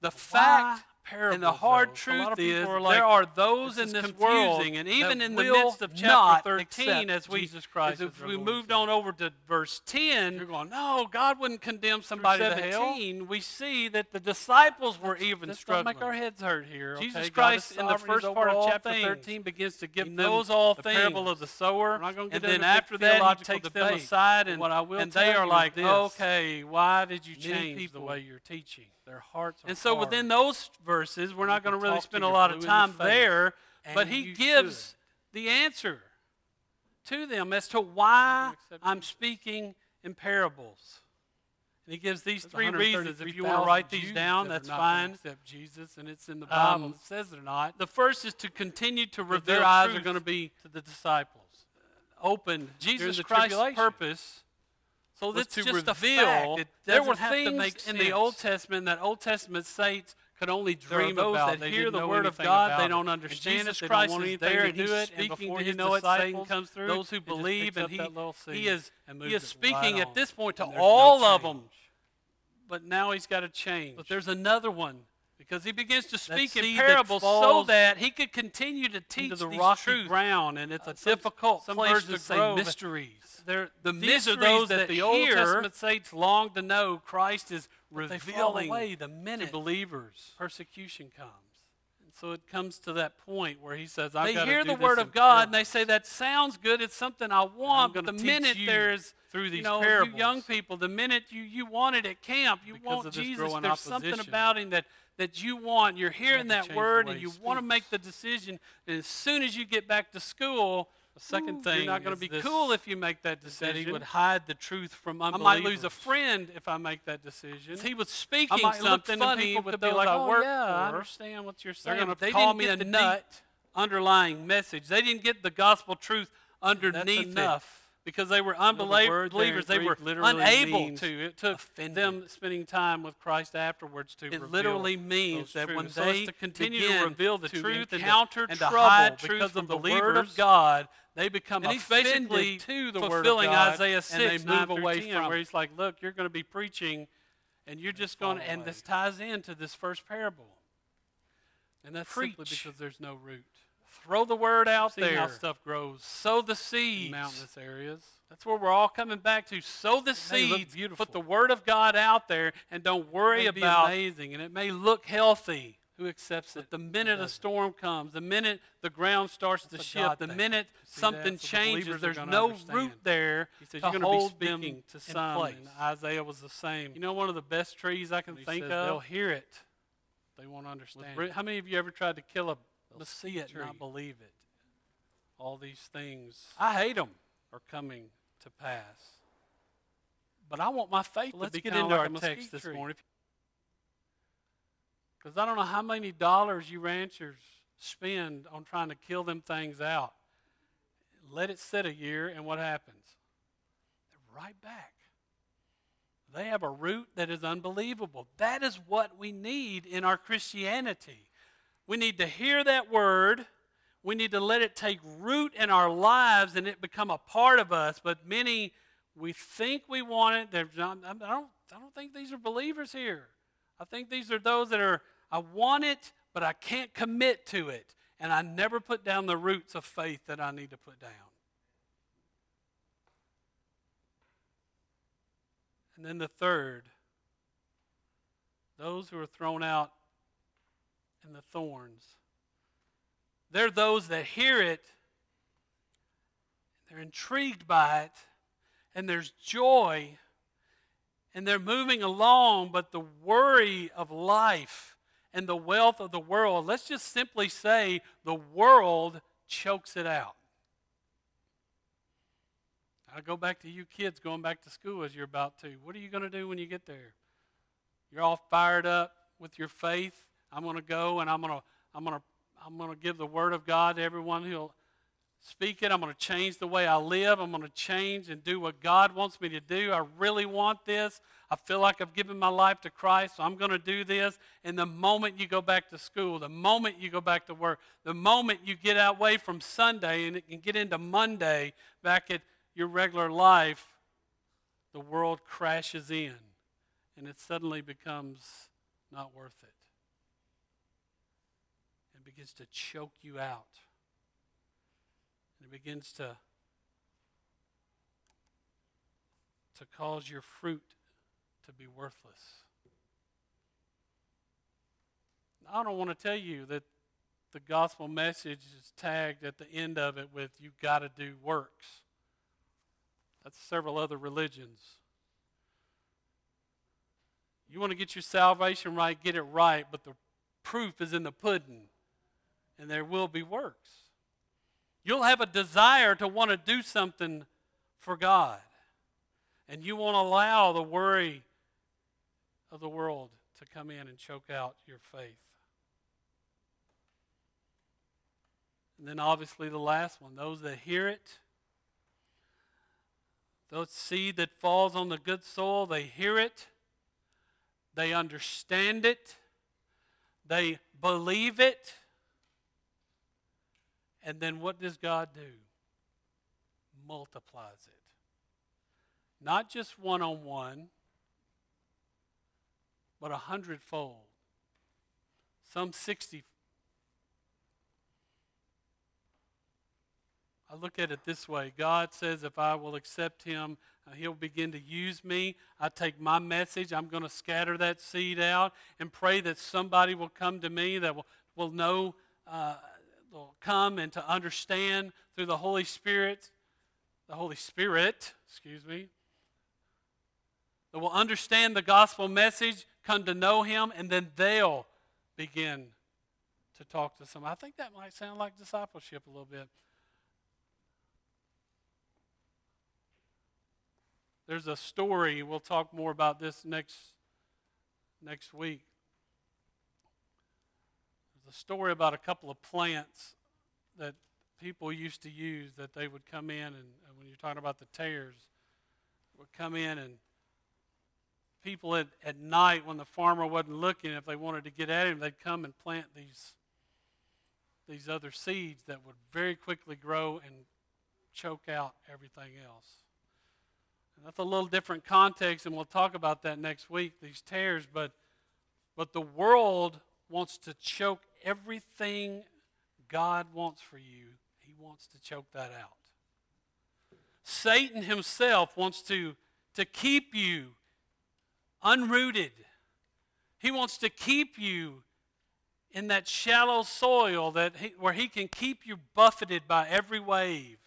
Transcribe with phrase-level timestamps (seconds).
[0.00, 1.34] The fact parables.
[1.34, 1.94] And the hard though.
[1.94, 5.82] truth is, like, there are those this in this world, and even in the midst
[5.82, 10.36] of chapter 13, as we Jesus Christ as we moved on over to verse 10,
[10.36, 12.96] you're going, no, God wouldn't condemn somebody to hell.
[13.28, 15.94] We see that the disciples were that's, even that's struggling.
[15.94, 16.94] Don't make our heads hurt here.
[16.94, 17.06] Okay?
[17.06, 19.04] Jesus Christ, in the first part of chapter things.
[19.04, 20.96] 13, begins to give he knows them all the things.
[20.96, 25.34] parable of the sower, and then after that, he takes them aside, and, and they
[25.34, 28.86] are like, okay, why did you change the way you're teaching?
[29.06, 30.08] Their hearts And so hard.
[30.08, 33.04] within those verses, we're you not going to really spend a lot of time the
[33.04, 33.54] there,
[33.92, 34.94] but he gives
[35.32, 35.42] should.
[35.42, 36.00] the answer
[37.06, 41.00] to them as to why I'm speaking in parables.
[41.86, 43.20] And he gives these three reasons.
[43.20, 45.10] If you want to write these Jews down, that's fine.
[45.10, 46.84] Except Jesus, and it's in the um, Bible.
[46.86, 47.78] Um, it says it or not.
[47.78, 49.56] The first is to continue to reveal.
[49.56, 51.42] Their eyes are going to be to the disciples.
[52.22, 52.70] Open.
[52.78, 54.43] Jesus Christ's purpose
[55.20, 56.60] so this to just reveal a fact.
[56.60, 61.16] It there were things in the Old Testament that Old Testament saints could only dream
[61.16, 61.60] those about.
[61.60, 63.80] That hear the word of God, they don't understand and Jesus it.
[63.82, 65.06] They Christ don't want is there, and He's do it.
[65.08, 66.46] speaking to His know disciples.
[66.46, 68.00] It, comes through, those who believe, and He
[68.50, 68.90] He is
[69.22, 71.62] He is speaking right at this point to all no of them.
[72.68, 73.96] But now He's got to change.
[73.96, 75.00] But there's another one
[75.38, 79.36] because he begins to speak in parables so that he could continue to teach into
[79.36, 80.08] the rocky truths.
[80.08, 83.42] ground, and it's a uh, difficult some, place to say grow, mysteries.
[83.44, 86.62] They're, the these mysteries are those that, that the Old hear, Testament saints long to
[86.62, 87.00] know.
[87.04, 90.32] Christ is revealing away the minute to believers.
[90.38, 91.30] Persecution comes
[92.20, 95.12] so it comes to that point where he says, I've They hear the word of
[95.12, 96.80] God and they say, That sounds good.
[96.80, 97.94] It's something I want.
[97.94, 100.12] But the minute there's, through these you know, parables.
[100.12, 103.38] you young people, the minute you, you want it at camp, you because want Jesus,
[103.38, 103.76] there's opposition.
[103.76, 104.84] something about him that,
[105.16, 105.96] that you want.
[105.96, 108.60] You're hearing you that word and you want to make the decision.
[108.86, 112.20] And as soon as you get back to school, Second thing you're not going to
[112.20, 113.74] be cool if you make that decision.
[113.74, 115.46] That he would hide the truth from unbelievers.
[115.46, 117.78] I might lose a friend if I make that decision.
[117.78, 120.72] He was speaking something funny, and people would be like, "Oh yeah, for.
[120.72, 123.24] I understand what you're saying." They're going to they call me a nut.
[123.76, 124.86] Underlying message.
[124.86, 126.30] They didn't get the gospel truth
[126.62, 127.80] underneath That's enough.
[127.80, 129.30] It because they were unbelievers.
[129.30, 131.24] The they were unable to.
[131.26, 131.94] It took offended.
[131.94, 134.26] them spending time with Christ afterwards to.
[134.26, 135.76] It literally means that truths.
[135.76, 139.18] when so they to continue to reveal the to truth and counter and trouble and
[139.18, 143.48] truth because of the word of God, they become and he's basically to the fulfilling
[143.48, 146.02] word of God, Isaiah six and they move away 10, from where he's like, "Look,
[146.02, 147.06] you're going to be preaching,
[147.66, 148.38] and you're just going.
[148.40, 150.58] And this ties into this first parable,
[151.84, 152.36] and that's Preach.
[152.36, 153.44] simply because there's no root.
[154.02, 155.18] Throw the word out there.
[155.18, 156.02] how stuff grows.
[156.02, 157.10] Sow the seeds.
[157.10, 158.04] mountainous areas.
[158.28, 159.60] That's where we're all coming back to.
[159.60, 160.76] Sow the it seeds.
[160.96, 163.88] Put the word of God out there, and don't worry it may about.
[163.88, 165.78] Be amazing, and it may look healthy.
[165.96, 166.70] Who accepts it?
[166.70, 170.66] The minute a storm comes, the minute the ground starts that's to shift, the minute
[170.84, 172.76] something so changes, the there's no understand.
[172.76, 175.54] root there he says, to You're hold be them to some.
[175.80, 176.90] Isaiah was the same.
[176.94, 178.86] You know, one of the best trees I can think says, of.
[178.86, 179.46] They'll hear it.
[180.36, 181.30] They won't understand.
[181.30, 182.56] How many of you ever tried to kill a
[182.96, 183.62] They'll see it and tree.
[183.62, 184.32] not believe it.
[185.38, 187.10] all these things, I hate them,
[187.52, 188.04] are coming
[188.42, 189.18] to pass.
[190.48, 192.62] But I want my faith Well, let's to be get into like our text this
[192.62, 192.74] tree.
[192.74, 192.96] morning.
[195.18, 197.36] Because I don't know how many dollars you ranchers
[197.78, 200.12] spend on trying to kill them things out.
[201.30, 203.04] Let it sit a year, and what happens?
[204.12, 204.92] They're right back.
[206.34, 208.26] They have a root that is unbelievable.
[208.36, 211.20] That is what we need in our Christianity.
[211.86, 213.46] We need to hear that word.
[214.02, 217.58] We need to let it take root in our lives and it become a part
[217.58, 218.00] of us.
[218.02, 218.72] But many,
[219.16, 220.50] we think we want it.
[220.50, 223.28] They're I, don't, I don't think these are believers here.
[223.80, 227.68] I think these are those that are, I want it, but I can't commit to
[227.68, 227.94] it.
[228.20, 231.10] And I never put down the roots of faith that I need to put down.
[235.96, 236.84] And then the third,
[238.78, 239.92] those who are thrown out
[241.26, 242.04] in the thorns.
[243.50, 244.84] They're those that hear it,
[246.88, 248.12] they're intrigued by it,
[248.94, 250.18] and there's joy,
[251.34, 254.96] and they're moving along, but the worry of life
[255.32, 260.36] and the wealth of the world, let's just simply say the world chokes it out.
[263.14, 265.68] I go back to you kids going back to school as you're about to.
[265.84, 267.14] What are you going to do when you get there?
[268.10, 270.14] You're all fired up with your faith.
[270.54, 271.62] I'm going to go and I'm going to
[271.94, 272.22] I'm going to
[272.64, 274.72] I'm going to give the word of God to everyone who'll
[275.40, 275.92] speak it.
[275.92, 277.38] I'm going to change the way I live.
[277.38, 279.92] I'm going to change and do what God wants me to do.
[279.92, 281.20] I really want this.
[281.50, 284.38] I feel like I've given my life to Christ, so I'm going to do this.
[284.64, 287.80] And the moment you go back to school, the moment you go back to work,
[288.04, 292.40] the moment you get away from Sunday and, and get into Monday back at
[292.74, 293.86] your regular life,
[294.94, 296.34] the world crashes in
[297.18, 298.68] and it suddenly becomes
[299.12, 299.83] not worth it.
[302.34, 303.80] Begins to choke you out.
[305.58, 306.36] And it begins to
[309.78, 310.82] to cause your fruit
[311.66, 312.62] to be worthless.
[315.72, 316.84] I don't want to tell you that
[317.52, 321.34] the gospel message is tagged at the end of it with you've got to do
[321.42, 322.02] works.
[323.42, 324.98] That's several other religions.
[327.68, 330.14] You want to get your salvation right, get it right, but the
[330.62, 331.82] proof is in the pudding,
[332.78, 333.90] and there will be works.
[335.04, 337.44] You'll have a desire to want to do something
[338.00, 338.58] for God,
[339.68, 341.42] and you won't allow the worry
[342.72, 345.36] of the world to come in and choke out your faith.
[348.98, 351.38] And then, obviously, the last one those that hear it,
[353.70, 356.66] those seed that falls on the good soil, they hear it
[357.94, 359.36] they understand it,
[360.46, 361.94] they believe it,
[364.24, 365.52] and then what does God do?
[367.06, 369.44] Multiplies it.
[369.44, 370.88] Not just one on one,
[373.20, 374.16] but a hundredfold.
[375.72, 376.44] Some 60.
[380.70, 383.76] I look at it this way God says, if I will accept Him
[384.06, 385.56] uh, he'll begin to use me.
[385.80, 390.14] I take my message, I'm going to scatter that seed out and pray that somebody
[390.14, 391.26] will come to me that will,
[391.56, 392.14] will know,
[392.46, 392.76] uh,
[393.34, 396.50] will come and to understand through the Holy Spirit,
[397.28, 399.08] the Holy Spirit, excuse me,
[400.92, 404.86] that will understand the gospel message, come to know Him, and then they'll
[405.36, 405.86] begin
[406.78, 407.50] to talk to someone.
[407.50, 409.68] I think that might sound like discipleship a little bit.
[414.46, 416.96] There's a story, we'll talk more about this next,
[418.22, 418.82] next week.
[421.48, 423.34] A story about a couple of plants
[423.98, 424.14] that
[424.60, 427.78] people used to use that they would come in, and, and when you're talking about
[427.78, 428.34] the tares,
[429.38, 430.14] would come in and
[431.62, 435.06] people at, at night when the farmer wasn't looking, if they wanted to get at
[435.06, 436.54] him, they'd come and plant these,
[437.88, 440.54] these other seeds that would very quickly grow and
[441.34, 443.04] choke out everything else.
[444.24, 447.86] That's a little different context, and we'll talk about that next week, these tares.
[447.92, 448.12] But,
[448.96, 452.42] but the world wants to choke everything
[453.08, 454.26] God wants for you,
[454.60, 456.04] He wants to choke that out.
[457.44, 459.36] Satan himself wants to,
[459.74, 460.68] to keep you
[461.84, 462.50] unrooted.
[463.58, 465.02] He wants to keep you
[465.92, 470.78] in that shallow soil that he, where he can keep you buffeted by every wave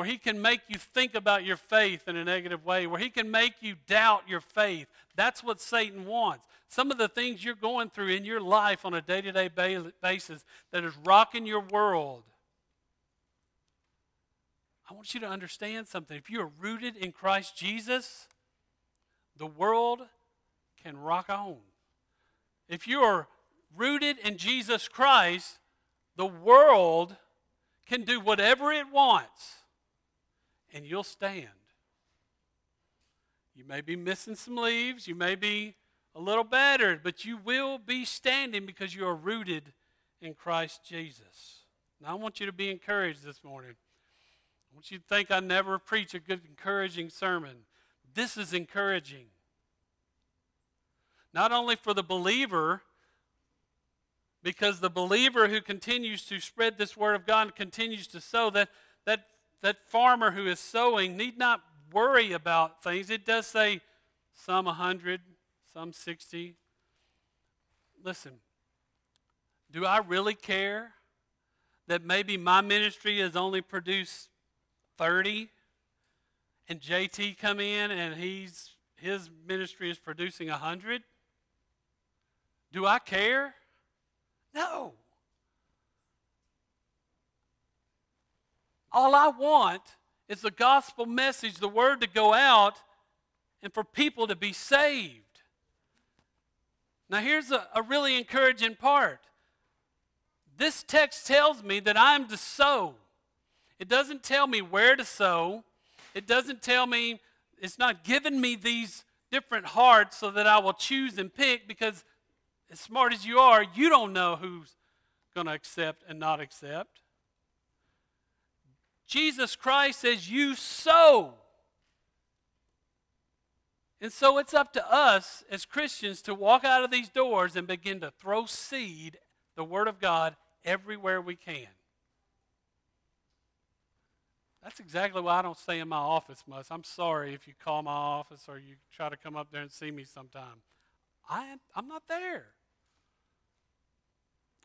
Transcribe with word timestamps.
where 0.00 0.08
He 0.08 0.16
can 0.16 0.40
make 0.40 0.62
you 0.68 0.78
think 0.78 1.14
about 1.14 1.44
your 1.44 1.58
faith 1.58 2.08
in 2.08 2.16
a 2.16 2.24
negative 2.24 2.64
way, 2.64 2.86
where 2.86 2.98
He 2.98 3.10
can 3.10 3.30
make 3.30 3.56
you 3.60 3.74
doubt 3.86 4.22
your 4.26 4.40
faith. 4.40 4.86
That's 5.14 5.44
what 5.44 5.60
Satan 5.60 6.06
wants. 6.06 6.46
Some 6.68 6.90
of 6.90 6.96
the 6.96 7.06
things 7.06 7.44
you're 7.44 7.54
going 7.54 7.90
through 7.90 8.08
in 8.08 8.24
your 8.24 8.40
life 8.40 8.86
on 8.86 8.94
a 8.94 9.02
day 9.02 9.20
to 9.20 9.30
day 9.30 9.50
basis 10.00 10.46
that 10.72 10.84
is 10.84 10.94
rocking 11.04 11.44
your 11.44 11.60
world, 11.60 12.22
I 14.90 14.94
want 14.94 15.12
you 15.12 15.20
to 15.20 15.28
understand 15.28 15.86
something. 15.86 16.16
If 16.16 16.30
you 16.30 16.40
are 16.40 16.50
rooted 16.58 16.96
in 16.96 17.12
Christ 17.12 17.54
Jesus, 17.54 18.26
the 19.36 19.44
world 19.44 20.00
can 20.82 20.96
rock 20.96 21.26
on. 21.28 21.58
If 22.70 22.88
you 22.88 23.00
are 23.00 23.28
rooted 23.76 24.16
in 24.16 24.38
Jesus 24.38 24.88
Christ, 24.88 25.58
the 26.16 26.24
world 26.24 27.16
can 27.86 28.04
do 28.04 28.18
whatever 28.18 28.72
it 28.72 28.90
wants 28.90 29.59
and 30.72 30.84
you'll 30.84 31.04
stand. 31.04 31.48
You 33.54 33.64
may 33.64 33.80
be 33.80 33.96
missing 33.96 34.36
some 34.36 34.56
leaves, 34.56 35.06
you 35.06 35.14
may 35.14 35.34
be 35.34 35.74
a 36.14 36.20
little 36.20 36.44
battered, 36.44 37.02
but 37.02 37.24
you 37.24 37.36
will 37.36 37.78
be 37.78 38.04
standing 38.04 38.66
because 38.66 38.94
you 38.94 39.06
are 39.06 39.14
rooted 39.14 39.72
in 40.20 40.34
Christ 40.34 40.84
Jesus. 40.84 41.64
Now, 42.00 42.12
I 42.12 42.14
want 42.14 42.40
you 42.40 42.46
to 42.46 42.52
be 42.52 42.70
encouraged 42.70 43.22
this 43.22 43.44
morning. 43.44 43.72
I 43.72 44.74
want 44.74 44.90
you 44.90 44.98
to 44.98 45.04
think 45.04 45.30
I 45.30 45.40
never 45.40 45.78
preach 45.78 46.14
a 46.14 46.20
good, 46.20 46.40
encouraging 46.48 47.10
sermon. 47.10 47.64
This 48.14 48.36
is 48.36 48.52
encouraging. 48.52 49.26
Not 51.32 51.52
only 51.52 51.76
for 51.76 51.94
the 51.94 52.02
believer, 52.02 52.82
because 54.42 54.80
the 54.80 54.90
believer 54.90 55.48
who 55.48 55.60
continues 55.60 56.24
to 56.26 56.40
spread 56.40 56.78
this 56.78 56.96
word 56.96 57.14
of 57.14 57.26
God 57.26 57.54
continues 57.54 58.06
to 58.08 58.20
sow, 58.20 58.50
that, 58.50 58.68
that, 59.04 59.26
that 59.62 59.76
farmer 59.86 60.30
who 60.32 60.46
is 60.46 60.58
sowing 60.58 61.16
need 61.16 61.38
not 61.38 61.62
worry 61.92 62.32
about 62.32 62.82
things. 62.82 63.10
It 63.10 63.26
does 63.26 63.46
say 63.46 63.80
some 64.34 64.64
100, 64.66 65.20
some 65.72 65.92
60. 65.92 66.54
Listen, 68.02 68.32
do 69.70 69.84
I 69.84 69.98
really 69.98 70.34
care 70.34 70.92
that 71.86 72.04
maybe 72.04 72.36
my 72.36 72.60
ministry 72.60 73.18
has 73.20 73.36
only 73.36 73.60
produced 73.60 74.28
30 74.96 75.48
and 76.68 76.80
JT 76.80 77.36
come 77.38 77.60
in 77.60 77.90
and 77.90 78.14
he's 78.14 78.70
his 78.96 79.30
ministry 79.46 79.90
is 79.90 79.98
producing 79.98 80.48
100? 80.48 81.02
Do 82.72 82.86
I 82.86 82.98
care? 82.98 83.54
No. 84.54 84.92
All 88.92 89.14
I 89.14 89.28
want 89.28 89.82
is 90.28 90.40
the 90.40 90.50
gospel 90.50 91.06
message, 91.06 91.56
the 91.56 91.68
word 91.68 92.00
to 92.00 92.06
go 92.06 92.34
out, 92.34 92.78
and 93.62 93.72
for 93.72 93.84
people 93.84 94.26
to 94.26 94.36
be 94.36 94.52
saved. 94.52 95.24
Now, 97.08 97.18
here's 97.18 97.50
a, 97.50 97.66
a 97.74 97.82
really 97.82 98.16
encouraging 98.16 98.76
part. 98.76 99.20
This 100.56 100.82
text 100.82 101.26
tells 101.26 101.62
me 101.62 101.80
that 101.80 101.96
I'm 101.98 102.28
to 102.28 102.36
sow. 102.36 102.94
It 103.78 103.88
doesn't 103.88 104.22
tell 104.22 104.46
me 104.46 104.60
where 104.60 104.94
to 104.94 105.04
sow. 105.04 105.64
It 106.14 106.26
doesn't 106.26 106.62
tell 106.62 106.86
me, 106.86 107.20
it's 107.58 107.78
not 107.78 108.04
giving 108.04 108.40
me 108.40 108.56
these 108.56 109.04
different 109.30 109.66
hearts 109.66 110.16
so 110.16 110.30
that 110.30 110.46
I 110.46 110.58
will 110.58 110.72
choose 110.72 111.18
and 111.18 111.32
pick 111.32 111.66
because 111.66 112.04
as 112.70 112.78
smart 112.78 113.12
as 113.12 113.26
you 113.26 113.38
are, 113.38 113.64
you 113.74 113.88
don't 113.88 114.12
know 114.12 114.36
who's 114.36 114.76
going 115.34 115.46
to 115.46 115.52
accept 115.52 116.04
and 116.08 116.18
not 116.20 116.40
accept. 116.40 116.99
Jesus 119.10 119.56
Christ 119.56 120.00
says, 120.00 120.30
You 120.30 120.54
sow. 120.54 121.34
And 124.00 124.12
so 124.12 124.38
it's 124.38 124.54
up 124.54 124.72
to 124.74 124.92
us 124.92 125.42
as 125.50 125.66
Christians 125.66 126.22
to 126.22 126.32
walk 126.32 126.64
out 126.64 126.84
of 126.84 126.92
these 126.92 127.08
doors 127.08 127.56
and 127.56 127.66
begin 127.66 128.00
to 128.00 128.12
throw 128.18 128.46
seed, 128.46 129.18
the 129.56 129.64
Word 129.64 129.88
of 129.88 129.98
God, 129.98 130.36
everywhere 130.64 131.20
we 131.20 131.34
can. 131.34 131.66
That's 134.62 134.78
exactly 134.78 135.20
why 135.20 135.40
I 135.40 135.42
don't 135.42 135.58
stay 135.58 135.80
in 135.80 135.88
my 135.88 135.96
office 135.96 136.44
much. 136.46 136.66
I'm 136.70 136.84
sorry 136.84 137.34
if 137.34 137.48
you 137.48 137.54
call 137.62 137.82
my 137.82 137.90
office 137.90 138.44
or 138.46 138.58
you 138.58 138.76
try 138.94 139.08
to 139.08 139.16
come 139.16 139.34
up 139.34 139.48
there 139.50 139.62
and 139.62 139.72
see 139.72 139.90
me 139.90 140.04
sometime. 140.04 140.62
I, 141.28 141.56
I'm 141.74 141.88
not 141.88 142.04
there. 142.08 142.46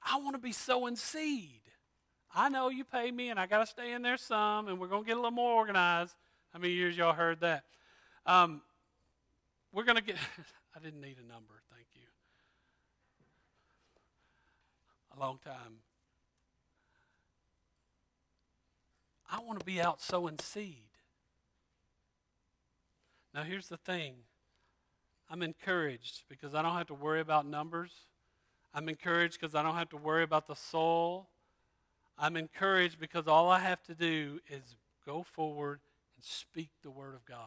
I 0.04 0.20
want 0.20 0.36
to 0.36 0.42
be 0.42 0.52
sowing 0.52 0.96
seed. 0.96 1.62
I 2.38 2.50
know 2.50 2.68
you 2.68 2.84
pay 2.84 3.12
me 3.12 3.29
and 3.29 3.40
I 3.40 3.48
got 3.48 3.60
to 3.60 3.66
stay 3.66 3.94
in 3.94 4.01
there 4.01 4.18
some 4.18 4.68
and 4.68 4.77
we're 4.77 4.88
going 4.88 5.03
to 5.03 5.07
get 5.07 5.14
a 5.14 5.22
little 5.22 5.31
more 5.31 5.53
organized. 5.53 6.16
How 6.51 6.60
many 6.60 6.74
years 6.74 6.98
y'all 6.98 7.14
heard 7.14 7.40
that? 7.40 7.64
Um, 8.25 8.62
we're 9.72 9.86
going 9.86 9.96
to 9.96 10.03
get, 10.03 10.18
I 10.75 10.79
didn't 10.79 11.00
need 11.00 11.16
a 11.18 11.27
number, 11.27 11.53
thank 11.74 11.88
you. 11.96 12.01
A 15.16 15.20
long 15.20 15.40
time. 15.44 15.79
I 19.31 19.40
want 19.40 19.60
to 19.60 19.66
be 19.66 19.81
out 19.81 20.01
sowing 20.01 20.38
seed. 20.40 20.83
Now, 23.33 23.44
here's 23.44 23.68
the 23.68 23.77
thing 23.77 24.16
I'm 25.29 25.42
encouraged 25.42 26.24
because 26.29 26.53
I 26.53 26.62
don't 26.62 26.75
have 26.75 26.88
to 26.88 26.94
worry 26.94 27.22
about 27.22 27.46
numbers. 27.46 27.92
I'm 28.74 28.90
encouraged 28.90 29.40
because 29.40 29.55
I 29.55 29.64
don't 29.64 29.75
have 29.75 29.90
to 29.90 29.98
worry 29.98 30.24
about 30.24 30.48
the 30.48 30.55
soul. 30.55 31.29
I'm 32.18 32.38
encouraged 32.38 33.00
because 33.00 33.28
all 33.28 33.50
I 33.50 33.60
have 33.60 33.84
to 33.84 33.96
do 33.96 34.40
is 34.50 34.75
go 35.06 35.24
forward 35.24 35.80
and 36.16 36.24
speak 36.24 36.70
the 36.82 36.92
Word 36.92 37.14
of 37.14 37.25
God 37.25 37.38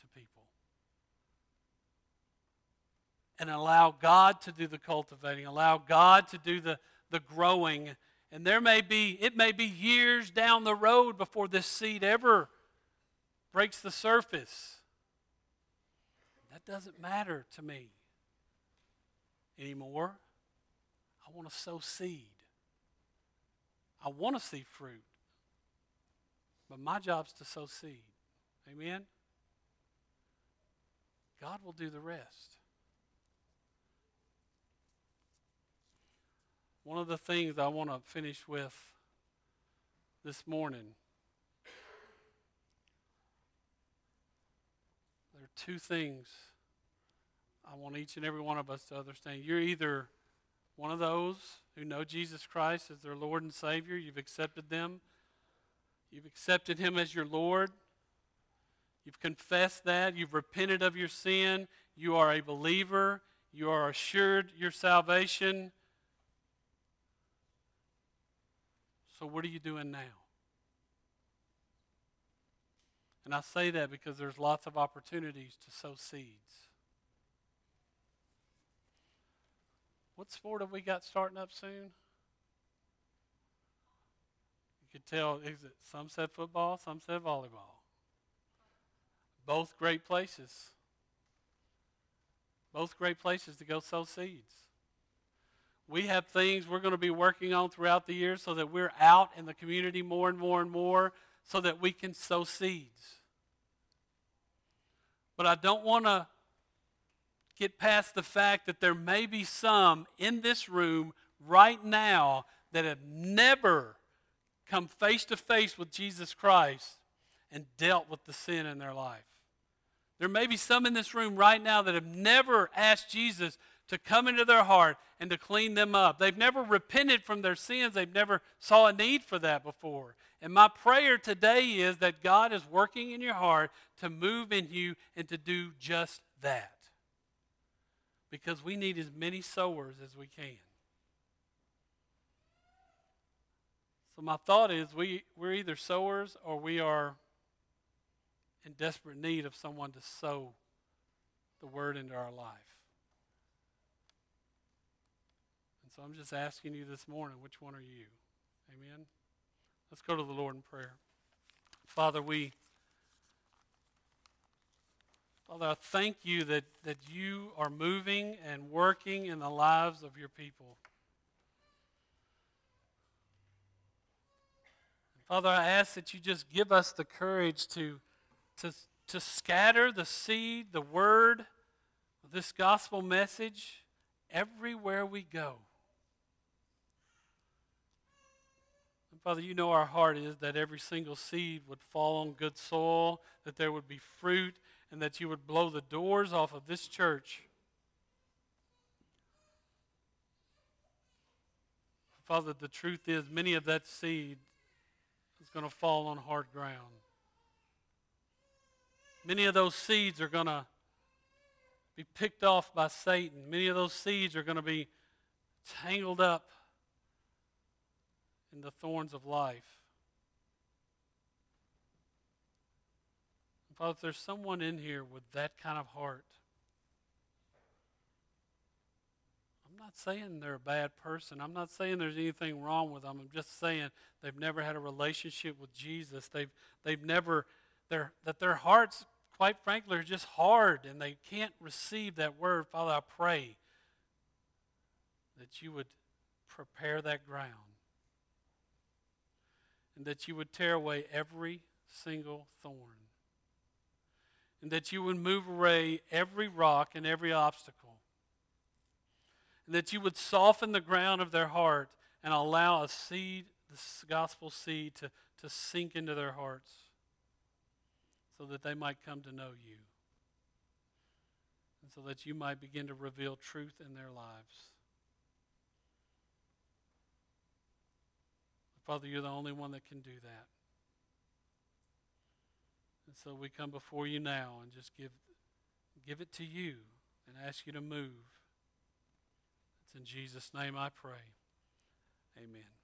to 0.00 0.06
people. 0.18 0.42
And 3.38 3.50
allow 3.50 3.90
God 3.90 4.40
to 4.42 4.52
do 4.52 4.66
the 4.66 4.78
cultivating, 4.78 5.44
allow 5.44 5.76
God 5.76 6.28
to 6.28 6.38
do 6.38 6.60
the, 6.60 6.78
the 7.10 7.20
growing. 7.20 7.90
And 8.32 8.46
there 8.46 8.62
may 8.62 8.80
be, 8.80 9.18
it 9.20 9.36
may 9.36 9.52
be 9.52 9.64
years 9.64 10.30
down 10.30 10.64
the 10.64 10.74
road 10.74 11.18
before 11.18 11.46
this 11.46 11.66
seed 11.66 12.02
ever 12.02 12.48
breaks 13.52 13.80
the 13.80 13.90
surface. 13.90 14.76
That 16.52 16.64
doesn't 16.64 16.98
matter 16.98 17.44
to 17.56 17.62
me 17.62 17.90
anymore. 19.58 20.14
I 21.26 21.30
want 21.36 21.50
to 21.50 21.54
sow 21.54 21.78
seed. 21.80 22.28
I 24.04 24.08
want 24.08 24.36
to 24.36 24.42
see 24.42 24.64
fruit. 24.68 25.02
But 26.68 26.78
my 26.78 26.98
job's 26.98 27.32
to 27.34 27.44
sow 27.44 27.66
seed. 27.66 28.00
Amen? 28.70 29.02
God 31.40 31.60
will 31.64 31.72
do 31.72 31.90
the 31.90 32.00
rest. 32.00 32.56
One 36.82 36.98
of 36.98 37.08
the 37.08 37.18
things 37.18 37.58
I 37.58 37.68
want 37.68 37.90
to 37.90 37.98
finish 38.04 38.46
with 38.46 38.76
this 40.24 40.46
morning 40.46 40.94
there 45.34 45.42
are 45.42 45.50
two 45.56 45.78
things 45.78 46.26
I 47.64 47.76
want 47.76 47.96
each 47.96 48.16
and 48.16 48.24
every 48.24 48.40
one 48.40 48.58
of 48.58 48.70
us 48.70 48.84
to 48.86 48.96
understand. 48.96 49.42
You're 49.44 49.60
either 49.60 50.08
one 50.76 50.90
of 50.90 50.98
those 50.98 51.36
who 51.76 51.84
know 51.84 52.04
Jesus 52.04 52.46
Christ 52.46 52.90
as 52.90 53.00
their 53.00 53.14
Lord 53.14 53.42
and 53.42 53.52
Savior, 53.52 53.96
you've 53.96 54.16
accepted 54.16 54.70
them. 54.70 55.00
You've 56.10 56.26
accepted 56.26 56.78
Him 56.78 56.98
as 56.98 57.14
your 57.14 57.26
Lord. 57.26 57.70
You've 59.04 59.20
confessed 59.20 59.84
that. 59.84 60.16
You've 60.16 60.34
repented 60.34 60.82
of 60.82 60.96
your 60.96 61.08
sin. 61.08 61.68
You 61.94 62.16
are 62.16 62.32
a 62.32 62.40
believer. 62.40 63.22
You 63.52 63.70
are 63.70 63.88
assured 63.88 64.52
your 64.56 64.70
salvation. 64.70 65.72
So, 69.18 69.26
what 69.26 69.44
are 69.44 69.48
you 69.48 69.60
doing 69.60 69.90
now? 69.90 69.98
And 73.24 73.34
I 73.34 73.40
say 73.40 73.70
that 73.70 73.90
because 73.90 74.18
there's 74.18 74.38
lots 74.38 74.66
of 74.66 74.76
opportunities 74.76 75.56
to 75.64 75.70
sow 75.70 75.94
seeds. 75.96 76.65
What 80.16 80.32
sport 80.32 80.62
have 80.62 80.72
we 80.72 80.80
got 80.80 81.04
starting 81.04 81.36
up 81.36 81.50
soon? 81.52 81.90
You 84.80 84.88
could 84.90 85.06
tell, 85.06 85.36
is 85.36 85.62
it, 85.62 85.76
some 85.90 86.08
said 86.08 86.30
football, 86.30 86.78
some 86.78 87.00
said 87.04 87.22
volleyball. 87.22 87.76
Both 89.44 89.76
great 89.78 90.06
places. 90.06 90.70
Both 92.72 92.98
great 92.98 93.20
places 93.20 93.56
to 93.56 93.64
go 93.64 93.80
sow 93.80 94.04
seeds. 94.04 94.54
We 95.86 96.06
have 96.06 96.26
things 96.26 96.66
we're 96.66 96.80
going 96.80 96.92
to 96.92 96.98
be 96.98 97.10
working 97.10 97.52
on 97.52 97.70
throughout 97.70 98.06
the 98.06 98.14
year 98.14 98.36
so 98.38 98.54
that 98.54 98.72
we're 98.72 98.92
out 98.98 99.30
in 99.36 99.44
the 99.44 99.54
community 99.54 100.02
more 100.02 100.28
and 100.28 100.38
more 100.38 100.60
and 100.62 100.70
more 100.70 101.12
so 101.44 101.60
that 101.60 101.80
we 101.80 101.92
can 101.92 102.12
sow 102.12 102.42
seeds. 102.44 103.16
But 105.36 105.46
I 105.46 105.54
don't 105.54 105.84
want 105.84 106.06
to 106.06 106.26
get 107.56 107.78
past 107.78 108.14
the 108.14 108.22
fact 108.22 108.66
that 108.66 108.80
there 108.80 108.94
may 108.94 109.26
be 109.26 109.44
some 109.44 110.06
in 110.18 110.40
this 110.40 110.68
room 110.68 111.12
right 111.44 111.84
now 111.84 112.46
that 112.72 112.84
have 112.84 113.04
never 113.06 113.96
come 114.68 114.88
face 114.88 115.24
to 115.26 115.36
face 115.36 115.78
with 115.78 115.90
Jesus 115.90 116.34
Christ 116.34 116.98
and 117.50 117.66
dealt 117.78 118.08
with 118.10 118.24
the 118.24 118.32
sin 118.32 118.66
in 118.66 118.78
their 118.78 118.94
life. 118.94 119.24
There 120.18 120.28
may 120.28 120.46
be 120.46 120.56
some 120.56 120.86
in 120.86 120.94
this 120.94 121.14
room 121.14 121.36
right 121.36 121.62
now 121.62 121.82
that 121.82 121.94
have 121.94 122.06
never 122.06 122.70
asked 122.74 123.10
Jesus 123.10 123.58
to 123.88 123.98
come 123.98 124.26
into 124.26 124.44
their 124.44 124.64
heart 124.64 124.96
and 125.20 125.30
to 125.30 125.38
clean 125.38 125.74
them 125.74 125.94
up. 125.94 126.18
They've 126.18 126.36
never 126.36 126.62
repented 126.62 127.22
from 127.22 127.42
their 127.42 127.54
sins. 127.54 127.94
They've 127.94 128.12
never 128.12 128.42
saw 128.58 128.86
a 128.86 128.92
need 128.92 129.22
for 129.22 129.38
that 129.38 129.62
before. 129.62 130.16
And 130.42 130.52
my 130.52 130.68
prayer 130.68 131.18
today 131.18 131.64
is 131.64 131.98
that 131.98 132.22
God 132.22 132.52
is 132.52 132.62
working 132.70 133.12
in 133.12 133.20
your 133.20 133.34
heart 133.34 133.70
to 134.00 134.10
move 134.10 134.52
in 134.52 134.68
you 134.70 134.96
and 135.16 135.28
to 135.28 135.38
do 135.38 135.72
just 135.78 136.20
that. 136.42 136.72
Because 138.30 138.62
we 138.62 138.76
need 138.76 138.98
as 138.98 139.10
many 139.16 139.40
sowers 139.40 139.96
as 140.02 140.16
we 140.16 140.26
can. 140.26 140.58
So 144.16 144.22
my 144.22 144.36
thought 144.36 144.70
is 144.70 144.94
we, 144.94 145.24
we're 145.36 145.52
either 145.52 145.76
sowers 145.76 146.36
or 146.44 146.58
we 146.58 146.80
are 146.80 147.16
in 148.64 148.72
desperate 148.72 149.16
need 149.16 149.44
of 149.44 149.54
someone 149.54 149.92
to 149.92 150.00
sow 150.00 150.54
the 151.60 151.66
word 151.66 151.96
into 151.96 152.14
our 152.14 152.32
life. 152.32 152.76
And 155.82 155.92
so 155.94 156.02
I'm 156.02 156.14
just 156.14 156.32
asking 156.32 156.74
you 156.74 156.84
this 156.84 157.06
morning, 157.06 157.38
which 157.40 157.60
one 157.60 157.74
are 157.74 157.80
you? 157.80 158.06
Amen. 158.74 159.06
Let's 159.90 160.02
go 160.02 160.16
to 160.16 160.24
the 160.24 160.32
Lord 160.32 160.56
in 160.56 160.62
prayer. 160.62 160.94
Father, 161.86 162.20
we 162.20 162.52
Father, 165.48 165.66
I 165.66 165.74
thank 165.74 166.16
you 166.24 166.42
that, 166.44 166.64
that 166.84 166.98
you 167.08 167.52
are 167.56 167.70
moving 167.70 168.36
and 168.44 168.70
working 168.70 169.26
in 169.26 169.38
the 169.38 169.48
lives 169.48 170.02
of 170.02 170.18
your 170.18 170.28
people. 170.28 170.76
Father, 175.28 175.48
I 175.48 175.68
ask 175.68 175.94
that 175.94 176.12
you 176.12 176.20
just 176.20 176.50
give 176.52 176.72
us 176.72 176.92
the 176.92 177.04
courage 177.04 177.68
to, 177.68 178.00
to, 178.60 178.72
to 179.08 179.20
scatter 179.20 179.92
the 179.92 180.04
seed, 180.04 180.66
the 180.72 180.80
word 180.80 181.46
this 182.32 182.52
gospel 182.52 183.02
message 183.02 183.84
everywhere 184.30 185.06
we 185.06 185.22
go. 185.22 185.56
Father, 189.22 189.40
you 189.40 189.54
know 189.54 189.72
our 189.72 189.86
heart 189.86 190.18
is 190.18 190.36
that 190.38 190.56
every 190.56 190.78
single 190.78 191.16
seed 191.16 191.62
would 191.66 191.80
fall 191.80 192.22
on 192.22 192.32
good 192.32 192.56
soil, 192.56 193.20
that 193.44 193.56
there 193.56 193.72
would 193.72 193.88
be 193.88 193.98
fruit, 193.98 194.54
and 194.96 195.02
that 195.02 195.20
you 195.20 195.28
would 195.28 195.46
blow 195.46 195.68
the 195.68 195.82
doors 195.82 196.32
off 196.32 196.54
of 196.54 196.62
this 196.66 196.88
church. 196.88 197.42
Father, 202.24 202.54
the 202.58 202.66
truth 202.66 203.06
is, 203.06 203.24
many 203.30 203.52
of 203.52 203.66
that 203.66 203.86
seed 203.86 204.38
is 205.42 205.50
going 205.50 205.66
to 205.66 205.70
fall 205.70 206.06
on 206.06 206.16
hard 206.16 206.46
ground. 206.50 207.02
Many 209.26 209.44
of 209.44 209.52
those 209.52 209.74
seeds 209.74 210.18
are 210.18 210.30
going 210.30 210.46
to 210.46 210.64
be 211.94 212.06
picked 212.18 212.42
off 212.42 212.72
by 212.72 212.88
Satan. 212.88 213.50
Many 213.50 213.66
of 213.66 213.76
those 213.76 213.92
seeds 213.92 214.34
are 214.34 214.42
going 214.42 214.56
to 214.56 214.62
be 214.62 214.88
tangled 215.82 216.22
up 216.22 216.48
in 218.50 218.62
the 218.62 218.70
thorns 218.70 219.12
of 219.12 219.26
life. 219.26 219.75
Father, 223.78 223.90
if 223.92 224.00
there's 224.00 224.18
someone 224.18 224.62
in 224.62 224.78
here 224.78 225.04
with 225.04 225.22
that 225.32 225.52
kind 225.62 225.78
of 225.78 225.86
heart, 225.88 226.24
I'm 229.70 229.76
not 229.76 229.98
saying 229.98 230.40
they're 230.40 230.54
a 230.54 230.58
bad 230.58 230.96
person. 231.02 231.40
I'm 231.40 231.52
not 231.52 231.70
saying 231.70 231.98
there's 231.98 232.16
anything 232.16 232.62
wrong 232.62 232.90
with 232.90 233.02
them. 233.02 233.18
I'm 233.20 233.28
just 233.32 233.60
saying 233.60 233.90
they've 234.22 234.36
never 234.36 234.62
had 234.62 234.76
a 234.76 234.80
relationship 234.80 235.60
with 235.60 235.74
Jesus. 235.74 236.28
They've, 236.28 236.50
they've 236.84 237.02
never, 237.02 237.44
that 237.90 238.40
their 238.40 238.54
hearts, 238.54 239.04
quite 239.36 239.56
frankly, 239.62 239.98
are 239.98 240.02
just 240.02 240.24
hard 240.24 240.86
and 240.88 241.00
they 241.00 241.16
can't 241.28 241.52
receive 241.60 242.16
that 242.16 242.38
word. 242.38 242.66
Father, 242.72 242.92
I 242.92 243.00
pray 243.00 243.56
that 245.38 245.60
you 245.60 245.72
would 245.72 245.88
prepare 246.48 247.02
that 247.02 247.26
ground 247.26 247.52
and 249.96 250.06
that 250.06 250.26
you 250.26 250.34
would 250.34 250.52
tear 250.52 250.72
away 250.72 251.04
every 251.12 251.60
single 251.90 252.46
thorn, 252.62 253.05
and 254.62 254.70
that 254.70 254.92
you 254.92 255.02
would 255.02 255.16
move 255.16 255.46
away 255.46 256.00
every 256.10 256.48
rock 256.48 256.90
and 256.94 257.06
every 257.06 257.32
obstacle, 257.32 257.96
and 259.66 259.74
that 259.74 259.92
you 259.92 260.00
would 260.00 260.16
soften 260.16 260.72
the 260.72 260.80
ground 260.80 261.20
of 261.20 261.30
their 261.30 261.48
heart 261.48 261.90
and 262.22 262.32
allow 262.32 262.82
a 262.82 262.88
seed, 262.88 263.46
this 263.70 264.04
gospel 264.08 264.50
seed, 264.50 264.94
to, 264.94 265.10
to 265.40 265.48
sink 265.48 265.94
into 265.94 266.14
their 266.14 266.32
hearts 266.32 266.72
so 268.36 268.44
that 268.44 268.62
they 268.62 268.74
might 268.74 268.96
come 269.04 269.20
to 269.22 269.32
know 269.32 269.50
you, 269.64 269.76
and 271.82 271.90
so 271.94 272.00
that 272.02 272.26
you 272.26 272.34
might 272.34 272.60
begin 272.60 272.86
to 272.86 272.94
reveal 272.94 273.36
truth 273.36 273.74
in 273.84 273.94
their 273.94 274.10
lives. 274.14 274.70
Father, 278.86 279.08
you're 279.08 279.22
the 279.22 279.28
only 279.28 279.50
one 279.50 279.72
that 279.72 279.84
can 279.84 280.00
do 280.00 280.12
that. 280.22 280.46
And 283.06 283.16
so 283.16 283.34
we 283.34 283.48
come 283.48 283.70
before 283.70 284.06
you 284.06 284.18
now 284.18 284.58
and 284.62 284.72
just 284.72 284.96
give, 284.96 285.10
give 286.06 286.20
it 286.20 286.32
to 286.34 286.44
you 286.44 286.74
and 287.26 287.36
ask 287.46 287.66
you 287.66 287.72
to 287.72 287.80
move. 287.80 288.10
It's 289.84 289.94
in 289.94 290.04
Jesus' 290.04 290.50
name 290.52 290.76
I 290.76 290.88
pray. 290.88 291.34
Amen. 292.36 292.75